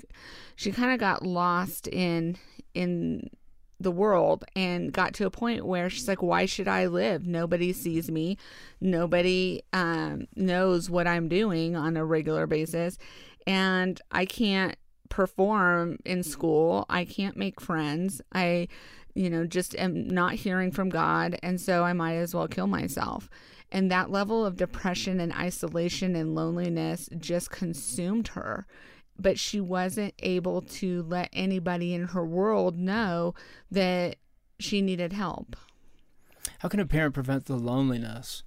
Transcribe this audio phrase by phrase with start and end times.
[0.55, 2.37] she kind of got lost in
[2.73, 3.29] in
[3.79, 7.73] the world and got to a point where she's like why should i live nobody
[7.73, 8.37] sees me
[8.79, 12.99] nobody um, knows what i'm doing on a regular basis
[13.47, 14.75] and i can't
[15.09, 16.29] perform in mm-hmm.
[16.29, 18.67] school i can't make friends i
[19.13, 21.37] you know, just am not hearing from God.
[21.43, 23.29] And so I might as well kill myself.
[23.71, 28.65] And that level of depression and isolation and loneliness just consumed her.
[29.19, 33.35] But she wasn't able to let anybody in her world know
[33.69, 34.17] that
[34.59, 35.55] she needed help.
[36.59, 38.43] How can a parent prevent the loneliness?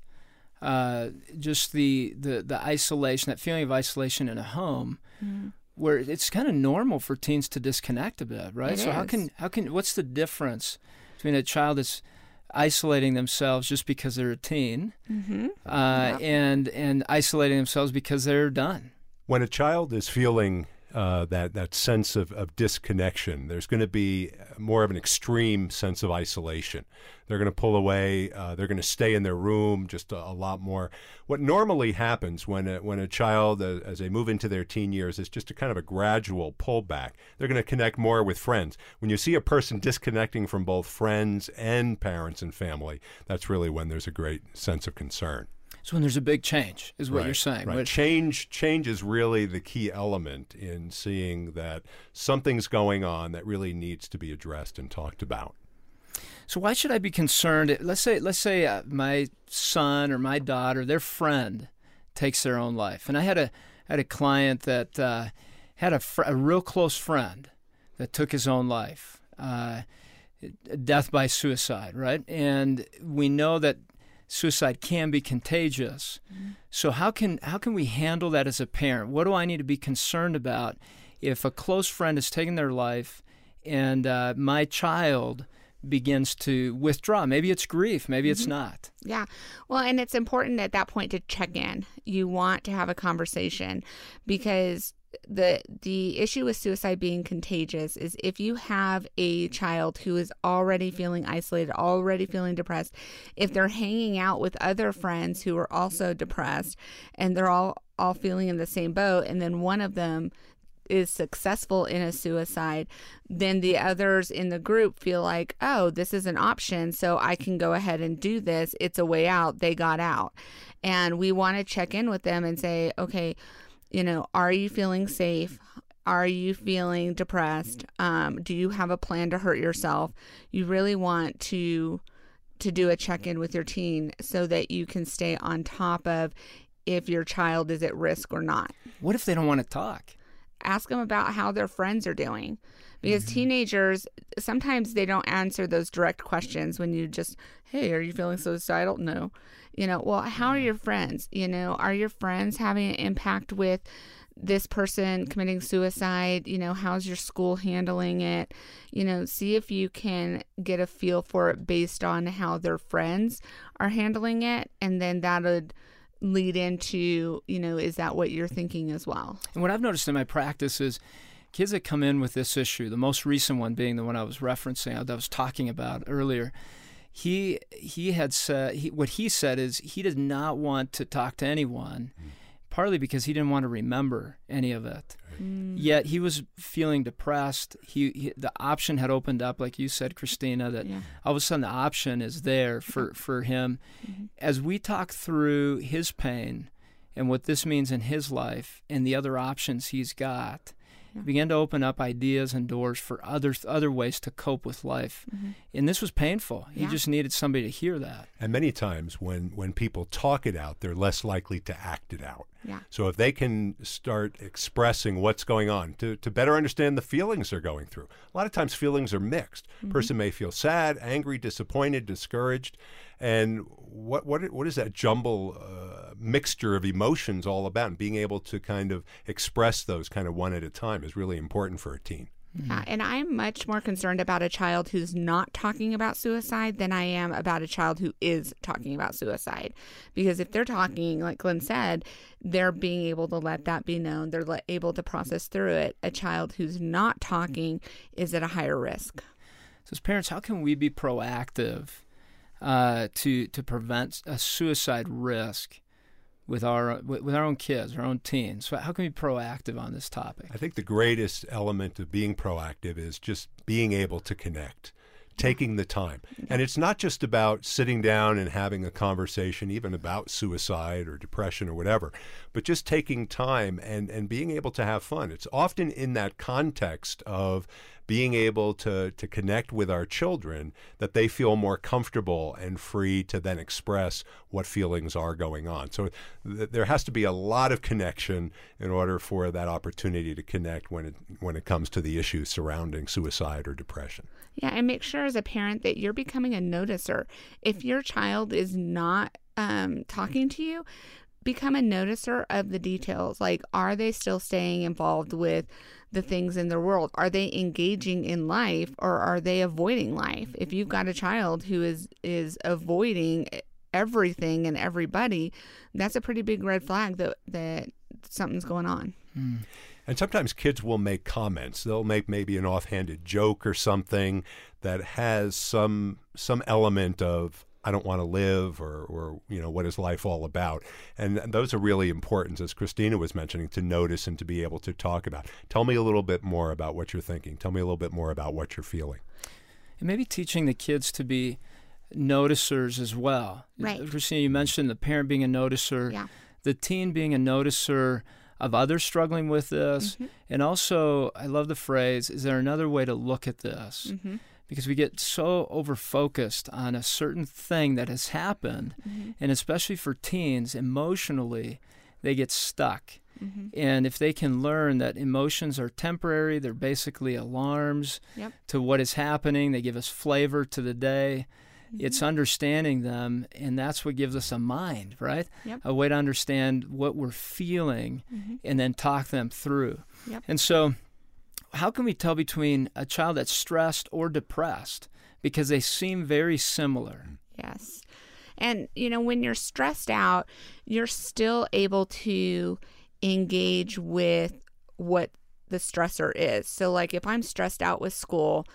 [0.62, 4.98] Uh, just the, the, the isolation, that feeling of isolation in a home.
[5.22, 8.72] Mm where it's kind of normal for teens to disconnect a bit, right?
[8.72, 8.94] It so is.
[8.94, 10.78] how can how can what's the difference
[11.16, 12.02] between a child that's
[12.52, 15.48] isolating themselves just because they're a teen mm-hmm.
[15.66, 18.92] uh, and and isolating themselves because they're done?
[19.26, 23.48] When a child is feeling uh, that that sense of, of disconnection.
[23.48, 26.84] There's going to be more of an extreme sense of isolation.
[27.26, 28.30] They're going to pull away.
[28.30, 30.90] Uh, they're going to stay in their room just a, a, lot more.
[31.26, 34.92] What normally happens when a, when a child, uh, as they move into their teen
[34.92, 37.12] years, is just a kind of a gradual pullback.
[37.38, 38.76] They're going to connect more with friends.
[39.00, 43.70] When you see a person disconnecting from both friends and parents and family, that's really
[43.70, 45.48] when there's a great sense of concern.
[45.84, 47.66] So when there's a big change, is what right, you're saying.
[47.66, 47.86] Right.
[47.86, 53.74] change change is really the key element in seeing that something's going on that really
[53.74, 55.54] needs to be addressed and talked about.
[56.46, 57.76] So why should I be concerned?
[57.82, 61.68] Let's say let's say uh, my son or my daughter, their friend,
[62.14, 63.50] takes their own life, and I had a
[63.86, 65.26] had a client that uh,
[65.76, 67.50] had a, fr- a real close friend
[67.98, 69.82] that took his own life, uh,
[70.82, 72.24] death by suicide, right?
[72.26, 73.76] And we know that
[74.26, 76.20] suicide can be contagious.
[76.32, 76.50] Mm-hmm.
[76.70, 79.10] So how can how can we handle that as a parent?
[79.10, 80.76] What do I need to be concerned about
[81.20, 83.22] if a close friend has taken their life
[83.64, 85.46] and uh, my child
[85.88, 87.26] begins to withdraw.
[87.26, 88.50] Maybe it's grief, maybe it's mm-hmm.
[88.50, 88.90] not.
[89.04, 89.26] Yeah.
[89.68, 91.86] Well, and it's important at that point to check in.
[92.04, 93.82] You want to have a conversation
[94.26, 94.94] because
[95.28, 100.32] the the issue with suicide being contagious is if you have a child who is
[100.42, 102.94] already feeling isolated, already feeling depressed,
[103.36, 106.76] if they're hanging out with other friends who are also depressed
[107.14, 110.30] and they're all all feeling in the same boat and then one of them
[110.88, 112.86] is successful in a suicide,
[113.28, 117.36] then the others in the group feel like, oh, this is an option, so I
[117.36, 118.74] can go ahead and do this.
[118.80, 119.60] It's a way out.
[119.60, 120.34] They got out.
[120.82, 123.36] And we want to check in with them and say, okay,
[123.94, 125.58] you know, are you feeling safe?
[126.04, 127.84] Are you feeling depressed?
[127.98, 130.12] Um, do you have a plan to hurt yourself?
[130.50, 132.00] You really want to
[132.60, 136.06] to do a check in with your teen so that you can stay on top
[136.06, 136.32] of
[136.86, 138.70] if your child is at risk or not.
[139.00, 140.14] What if they don't want to talk?
[140.64, 142.58] ask them about how their friends are doing
[143.04, 143.34] because mm-hmm.
[143.34, 144.06] teenagers
[144.38, 147.36] sometimes they don't answer those direct questions when you just
[147.70, 149.30] hey are you feeling suicidal no
[149.74, 151.28] you know well how are your friends?
[151.32, 153.80] You know are your friends having an impact with
[154.36, 156.48] this person committing suicide?
[156.48, 158.52] You know how's your school handling it?
[158.92, 162.78] You know see if you can get a feel for it based on how their
[162.78, 163.40] friends
[163.78, 165.74] are handling it and then that would
[166.20, 169.38] lead into, you know, is that what you're thinking as well?
[169.52, 170.98] And what I've noticed in my practice is
[171.54, 174.22] kids that come in with this issue, the most recent one being the one I
[174.22, 176.52] was referencing, that I was talking about earlier.
[177.10, 181.36] He he had said he, what he said is he did not want to talk
[181.38, 182.12] to anyone.
[182.20, 182.30] Mm
[182.74, 185.16] partly because he didn't want to remember any of it.
[185.40, 185.74] Mm.
[185.76, 187.76] Yet he was feeling depressed.
[187.86, 190.72] He, he, the option had opened up, like you said, Christina.
[190.72, 191.02] That yeah.
[191.24, 193.78] all of a sudden the option is there for for him.
[194.04, 194.24] Mm-hmm.
[194.40, 196.68] As we talk through his pain
[197.14, 200.72] and what this means in his life and the other options he's got,
[201.14, 201.22] yeah.
[201.22, 205.26] began to open up ideas and doors for other other ways to cope with life.
[205.34, 205.50] Mm-hmm.
[205.72, 206.68] And this was painful.
[206.72, 208.28] He just needed somebody to hear that.
[208.40, 212.22] And many times when when people talk it out, they're less likely to act it
[212.22, 212.46] out.
[212.66, 212.80] Yeah.
[212.90, 217.50] So if they can start expressing what's going on to, to better understand the feelings
[217.50, 218.08] they're going through.
[218.32, 219.68] A lot of times feelings are mixed.
[219.78, 219.90] Mm-hmm.
[219.90, 222.78] Person may feel sad, angry, disappointed, discouraged.
[223.20, 227.88] And what what what is that jumble uh, mixture of emotions all about?
[227.88, 231.16] And being able to kind of express those kind of one at a time is
[231.16, 232.28] really important for a teen.
[232.54, 236.92] Yeah, and I'm much more concerned about a child who's not talking about suicide than
[236.92, 239.74] I am about a child who is talking about suicide.
[240.14, 242.04] Because if they're talking, like Glenn said,
[242.40, 244.30] they're being able to let that be known.
[244.30, 245.96] They're able to process through it.
[246.04, 247.80] A child who's not talking
[248.16, 249.22] is at a higher risk.
[249.84, 251.88] So, as parents, how can we be proactive
[252.62, 255.80] uh, to to prevent a suicide risk
[256.46, 258.68] with our with our own kids, our own teens.
[258.68, 260.46] How can we be proactive on this topic?
[260.52, 264.92] I think the greatest element of being proactive is just being able to connect,
[265.38, 266.20] taking the time.
[266.50, 271.16] And it's not just about sitting down and having a conversation even about suicide or
[271.16, 272.12] depression or whatever,
[272.52, 275.30] but just taking time and and being able to have fun.
[275.30, 277.66] It's often in that context of
[278.06, 283.22] being able to, to connect with our children that they feel more comfortable and free
[283.24, 285.90] to then express what feelings are going on.
[285.90, 286.10] So
[286.46, 290.42] th- there has to be a lot of connection in order for that opportunity to
[290.42, 294.26] connect when it when it comes to the issues surrounding suicide or depression.
[294.56, 297.24] Yeah, and make sure as a parent that you're becoming a noticer.
[297.62, 300.84] If your child is not um, talking to you,
[301.44, 303.40] become a noticer of the details.
[303.40, 305.66] Like, are they still staying involved with
[306.10, 307.10] the things in their world?
[307.14, 310.48] Are they engaging in life or are they avoiding life?
[310.54, 313.48] If you've got a child who is is avoiding
[313.92, 315.52] everything and everybody,
[315.94, 317.90] that's a pretty big red flag that that
[318.28, 319.14] something's going on.
[319.38, 319.58] Mm.
[320.06, 321.84] And sometimes kids will make comments.
[321.84, 324.44] They'll make maybe an offhanded joke or something
[324.82, 329.68] that has some some element of I don't want to live or, or, you know,
[329.68, 330.82] what is life all about?
[331.18, 334.78] And those are really important, as Christina was mentioning, to notice and to be able
[334.80, 335.46] to talk about.
[335.68, 337.56] Tell me a little bit more about what you're thinking.
[337.56, 339.20] Tell me a little bit more about what you're feeling.
[340.00, 341.58] And maybe teaching the kids to be
[342.14, 343.66] noticers as well.
[343.78, 344.08] Right.
[344.08, 346.26] Christina, you mentioned the parent being a noticer, yeah.
[346.62, 348.22] the teen being a noticer
[348.60, 350.14] of others struggling with this.
[350.14, 350.26] Mm-hmm.
[350.48, 354.10] And also, I love the phrase, is there another way to look at this?
[354.10, 354.36] Mm-hmm
[354.68, 358.94] because we get so over focused on a certain thing that has happened.
[359.08, 359.30] Mm-hmm.
[359.40, 361.80] And especially for teens, emotionally,
[362.22, 363.12] they get stuck.
[363.42, 363.66] Mm-hmm.
[363.74, 368.52] And if they can learn that emotions are temporary, they're basically alarms Yep.
[368.68, 371.46] to what is happening, they give us flavor to the day.
[371.94, 372.06] Mm-hmm.
[372.06, 375.46] It's understanding them, and that's what gives us a mind, right?
[375.64, 375.80] Yep.
[375.84, 378.58] A way to understand what we're feeling Mhm.
[378.64, 380.02] and then talk them through.
[380.28, 380.44] Yep.
[380.48, 380.94] And so,
[381.74, 385.08] how can we tell between a child that's stressed or depressed?
[385.42, 387.26] Because they seem very similar.
[387.58, 388.00] Yes.
[388.56, 390.48] And, you know, when you're stressed out,
[390.86, 392.78] you're still able to
[393.22, 394.54] engage with
[394.96, 395.30] what
[395.68, 396.68] the stressor is.
[396.68, 398.66] So, like, if I'm stressed out with school,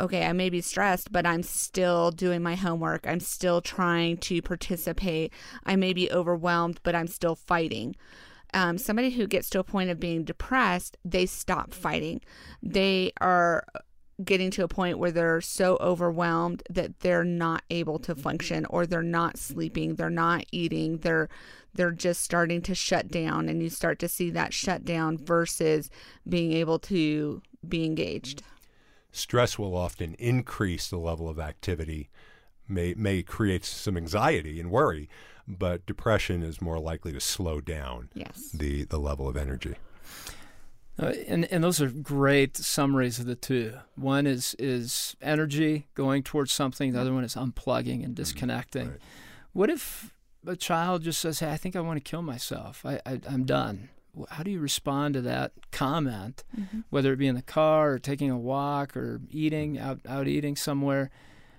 [0.00, 3.06] okay, I may be stressed, but I'm still doing my homework.
[3.06, 5.32] I'm still trying to participate.
[5.66, 7.96] I may be overwhelmed, but I'm still fighting.
[8.54, 12.20] Um, somebody who gets to a point of being depressed, they stop fighting.
[12.62, 13.64] They are
[14.24, 18.84] getting to a point where they're so overwhelmed that they're not able to function or
[18.84, 21.28] they're not sleeping they're not eating they're
[21.78, 23.48] they're just starting to shut down.
[23.48, 25.90] And you start to see that shutdown versus
[26.28, 28.42] being able to be engaged.
[29.12, 32.10] Stress will often increase the level of activity,
[32.66, 35.08] may may create some anxiety and worry,
[35.48, 39.76] but depression is more likely to slow down yes the the level of energy.
[41.00, 43.74] Uh, and and those are great summaries of the two.
[43.94, 46.92] One is is energy going towards something.
[46.92, 48.14] The other one is unplugging and mm-hmm.
[48.14, 48.88] disconnecting.
[48.88, 49.00] right.
[49.52, 50.14] What if
[50.46, 52.84] a child just says, "Hey, I think I want to kill myself.
[52.84, 53.90] I, I I'm done."
[54.30, 56.80] How do you respond to that comment, mm-hmm.
[56.90, 59.88] whether it be in the car or taking a walk or eating mm-hmm.
[59.88, 61.10] out out eating somewhere?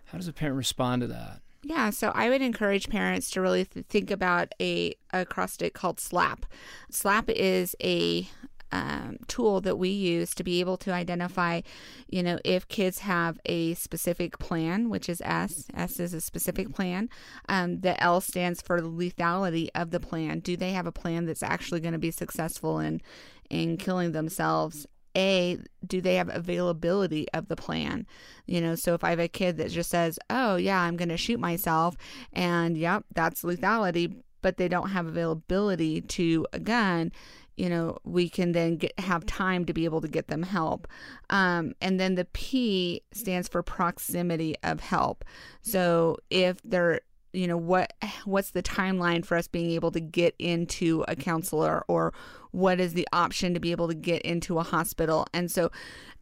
[0.06, 1.42] How does a parent respond to that?
[1.62, 6.46] Yeah, so I would encourage parents to really th- think about a acrostic called SLAP.
[6.90, 8.30] SLAP is a
[8.72, 11.62] um, tool that we use to be able to identify,
[12.08, 15.66] you know, if kids have a specific plan, which is S.
[15.74, 17.10] S is a specific plan.
[17.50, 20.40] Um, the L stands for lethality of the plan.
[20.40, 23.02] Do they have a plan that's actually going to be successful in
[23.50, 24.86] in killing themselves?
[25.20, 28.08] A, do they have availability of the plan?
[28.46, 31.10] You know, so if I have a kid that just says, oh, yeah, I'm going
[31.10, 31.98] to shoot myself,
[32.32, 37.12] and yep, that's lethality, but they don't have availability to a gun,
[37.58, 40.88] you know, we can then get, have time to be able to get them help.
[41.30, 45.26] Um, and then the P stands for proximity of help.
[45.62, 47.02] So if they're
[47.34, 47.94] you know what
[48.26, 52.14] what's the timeline for us being able to get into a counselor or
[52.52, 55.28] what is the option to be able to get into a hospital?
[55.34, 55.72] And so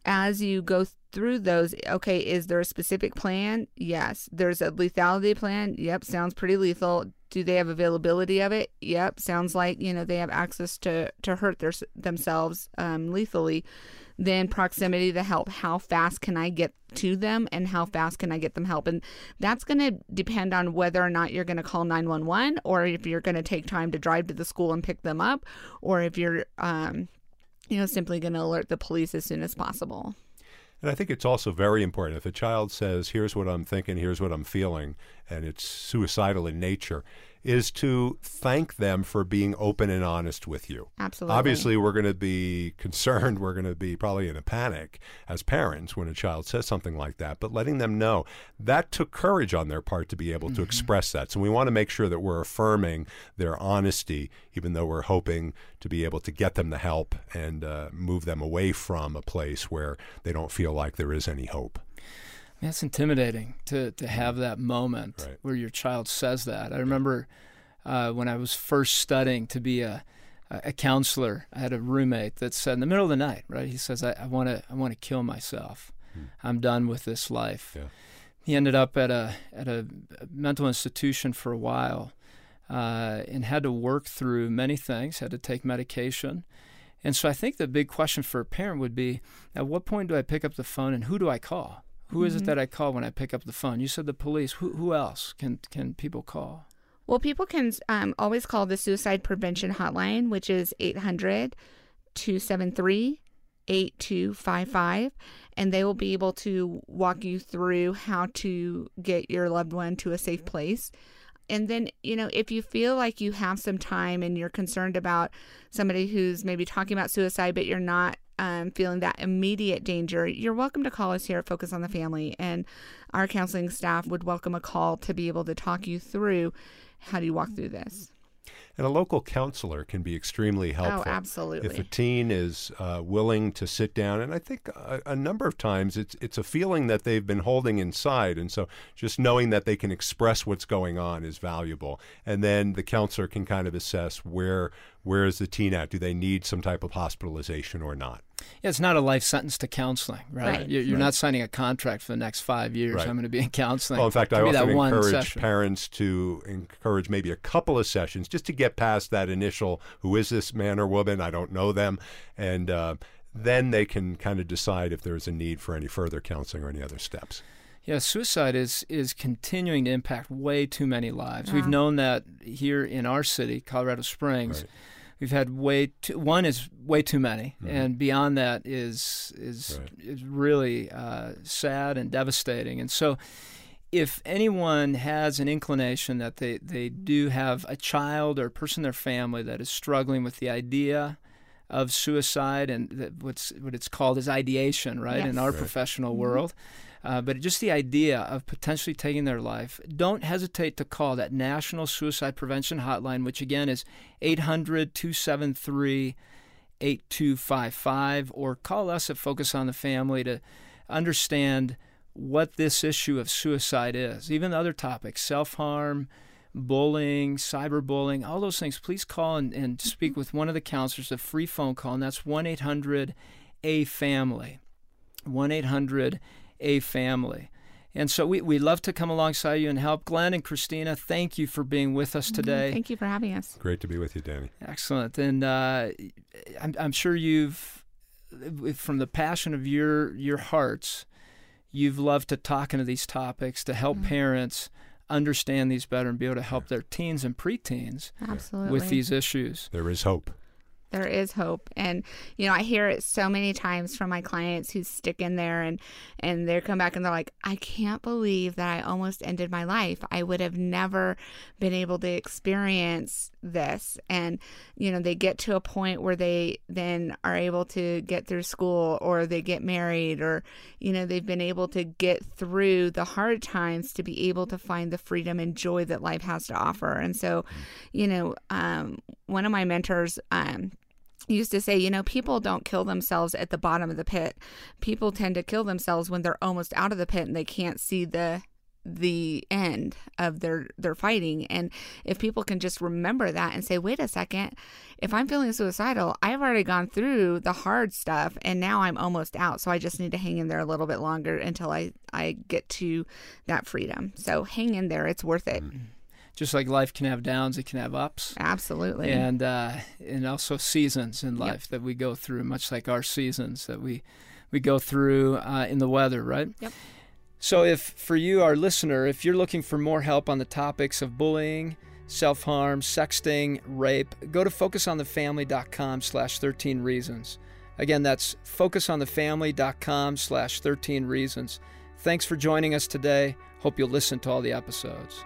[0.04, 3.66] as you go through those okay is there a specific plan?
[3.76, 4.28] Yes.
[4.32, 5.74] There's a lethality plan?
[5.78, 6.04] Yep.
[6.04, 7.06] Sounds pretty lethal.
[7.30, 8.70] Do they have availability of it?
[8.80, 9.20] Yep.
[9.20, 13.64] Sounds like you know they have access to to hurt their, themselves um, lethally
[14.18, 15.48] then proximity to help.
[15.48, 18.86] How fast can i get to them and how fast can i get them help?
[18.86, 19.02] And
[19.38, 23.06] that's going to depend on whether or not you're going to call 911 or if
[23.06, 25.46] you're going to take time to drive to the school and pick them up
[25.80, 27.08] or if you're um,
[27.68, 30.14] you know simply going to alert the police as soon as possible.
[30.80, 32.18] And I think it's also very important.
[32.18, 34.94] If a child says, "Here's what I'm thinking, here's what I'm feeling,"
[35.28, 37.04] and it's suicidal in nature,
[37.44, 40.88] is to thank them for being open and honest with you.
[40.98, 43.38] absolutely Obviously, we're going to be concerned.
[43.38, 46.96] We're going to be probably in a panic as parents when a child says something
[46.96, 47.40] like that.
[47.40, 48.24] But letting them know
[48.58, 51.30] that took courage on their part to be able to express that.
[51.30, 55.52] So we want to make sure that we're affirming their honesty, even though we're hoping
[55.80, 59.22] to be able to get them the help and uh, move them away from a
[59.22, 61.78] place where they don't feel like there is any hope.
[62.60, 65.38] It's intimidating to, to have that moment Right.
[65.42, 66.72] where your child says that.
[66.72, 67.28] I remember
[67.84, 70.04] uh, when I was first studying to be a,
[70.50, 73.68] a counselor, I had a roommate that said in the middle of the night, right?
[73.68, 75.92] He says, I want to I want to kill myself.
[76.42, 77.74] I'm done with this life.
[77.76, 77.84] Yeah.
[78.42, 79.86] He ended up at a at a
[80.32, 82.12] mental institution for a while
[82.68, 86.42] uh, and had to work through many things, had to take medication.
[87.04, 89.20] And so I think the big question for a parent would be
[89.54, 91.84] at what point do I pick up the phone and who do I call?
[92.10, 93.80] Who is it that I call when I pick up the phone?
[93.80, 94.52] You said the police.
[94.52, 96.66] Who, who else can, can people call?
[97.06, 101.54] Well, people can um, always call the suicide prevention hotline, which is 800
[102.14, 103.20] 273
[103.68, 105.12] 8255,
[105.56, 109.94] and they will be able to walk you through how to get your loved one
[109.96, 110.90] to a safe place.
[111.50, 114.96] And then, you know, if you feel like you have some time and you're concerned
[114.96, 115.30] about
[115.70, 120.54] somebody who's maybe talking about suicide, but you're not um, feeling that immediate danger, you're
[120.54, 122.34] welcome to call us here at Focus on the Family.
[122.38, 122.64] And
[123.12, 126.52] our counseling staff would welcome a call to be able to talk you through
[126.98, 128.12] how do you walk through this.
[128.76, 131.02] And a local counselor can be extremely helpful.
[131.04, 131.68] Oh, absolutely.
[131.68, 135.48] If a teen is uh, willing to sit down, and I think a, a, number
[135.48, 139.50] of times it's it's a feeling that they've been holding inside, and so just knowing
[139.50, 142.00] that they can express what's going on is valuable.
[142.24, 144.70] And then the counselor can kind of assess where
[145.02, 145.90] where is the teen at?
[145.90, 148.22] Do they need some type of hospitalization or not?
[148.62, 150.58] Yeah, it's not a life sentence to counseling, right?
[150.58, 150.68] Right.
[150.68, 151.04] You're, you're Right.
[151.04, 152.94] not signing a contract for the next five years.
[152.96, 153.08] Right.
[153.08, 153.98] I'm going to be in counseling.
[153.98, 155.40] Well, in fact, I Give me often one encourage session.
[155.40, 160.16] parents to encourage maybe a couple of sessions just to get past that initial "Who
[160.16, 161.20] is this man or woman?
[161.20, 161.98] I don't know them,"
[162.36, 162.94] and uh,
[163.34, 166.68] then they can kind of decide if there's a need for any further counseling or
[166.68, 167.42] any other steps.
[167.84, 171.52] Yeah, suicide is is continuing to impact way too many lives.
[171.52, 174.60] We've known that here in our city, Colorado Springs.
[174.62, 174.70] Right.
[175.20, 177.68] We've had way too, one is way too many, Mhm.
[177.70, 179.90] and beyond that is is Right.
[179.98, 182.80] is really uh, sad and devastating.
[182.80, 183.18] And so,
[183.90, 188.80] if anyone has an inclination that they they do have a child or a person
[188.80, 191.18] in their family that is struggling with the idea
[191.70, 195.58] of suicide and that what's what it's called is ideation, right, in our Right.
[195.58, 196.18] professional Mhm.
[196.18, 196.54] world.
[197.04, 201.32] Uh, but just the idea of potentially taking their life, don't hesitate to call that
[201.32, 203.84] National Suicide Prevention Hotline, which again is
[204.20, 206.16] 800 273
[206.80, 210.40] 8255, or call us at Focus on the Family to
[210.88, 211.76] understand
[212.12, 214.30] what this issue of suicide is.
[214.30, 216.08] Even other topics, self harm,
[216.54, 218.78] bullying, cyberbullying, all those things.
[218.78, 222.02] Please call and, and speak with one of the counselors, a free phone call, and
[222.02, 223.14] that's 1 800
[223.64, 224.58] A Family.
[225.24, 226.20] 1 800
[226.60, 227.50] A Family.
[227.94, 230.04] And so we, we love to come alongside you and help.
[230.04, 232.70] Glenn and Christina, thank you for being with us today.
[232.70, 233.56] Thank you for having us.
[233.58, 234.50] Great to be with you, Danny.
[234.60, 235.18] Excellent.
[235.18, 235.88] And uh,
[236.60, 237.82] I'm, I'm sure you've,
[238.74, 241.06] from the passion of your your hearts,
[241.72, 244.04] you've loved to talk into these topics to help Mhm.
[244.04, 244.70] parents
[245.10, 248.70] understand these better and be able to help their teens and preteens Absolutely.
[248.70, 249.70] with these issues.
[249.72, 250.30] There is hope.
[250.90, 251.70] There is hope.
[251.76, 252.04] And
[252.36, 255.62] you know i hear it so many times from my clients who stick in there
[255.62, 255.80] and
[256.20, 259.64] and they come back and they're like i can't believe that i almost ended my
[259.64, 259.98] life.
[260.10, 261.16] I would have never
[261.58, 264.38] been able to experience this and
[264.76, 268.42] you know they get to a point where they then are able to get through
[268.42, 270.42] school or they get married or
[270.80, 274.58] you know they've been able to get through the hard times to be able to
[274.58, 277.44] find the freedom and joy that life has to offer and so
[277.92, 280.72] you know um, one of my mentors um,
[281.26, 284.36] used to say, you know, people don't kill themselves at the bottom of the pit.
[284.80, 287.80] People tend to kill themselves when they're almost out of the pit and they can't
[287.80, 288.42] see the
[288.96, 291.46] the end of their their fighting.
[291.46, 291.70] And
[292.04, 294.54] if people can just remember that and say wait a second.
[294.98, 299.36] If i'm feeling suicidal i've already gone through the hard stuff and now i'm almost
[299.36, 299.60] out.
[299.60, 302.36] So i just need to hang in there a little bit longer until i i
[302.48, 303.06] get to
[303.46, 304.12] that freedom.
[304.16, 305.06] So hang in there.
[305.06, 305.62] It's worth it.
[306.34, 308.32] Just like life can have downs, it can have ups.
[308.38, 309.10] absolutely.
[309.10, 309.72] And uh,
[310.06, 314.02] and also seasons in life that we go through, much like our seasons that we
[314.52, 316.48] we go through uh, in the weather, right?
[316.60, 316.72] Yep.
[317.40, 321.00] So, if for you, our listener, if you're looking for more help on the topics
[321.02, 321.76] of bullying,
[322.08, 327.38] self harm, sexting, rape, go to focusonthefamily.com/slash 13 reasons.
[327.78, 331.60] Again, that's focusonthefamily.com/slash 13 reasons.
[331.98, 333.36] Thanks for joining us today.
[333.60, 335.24] Hope you'll listen to all the episodes.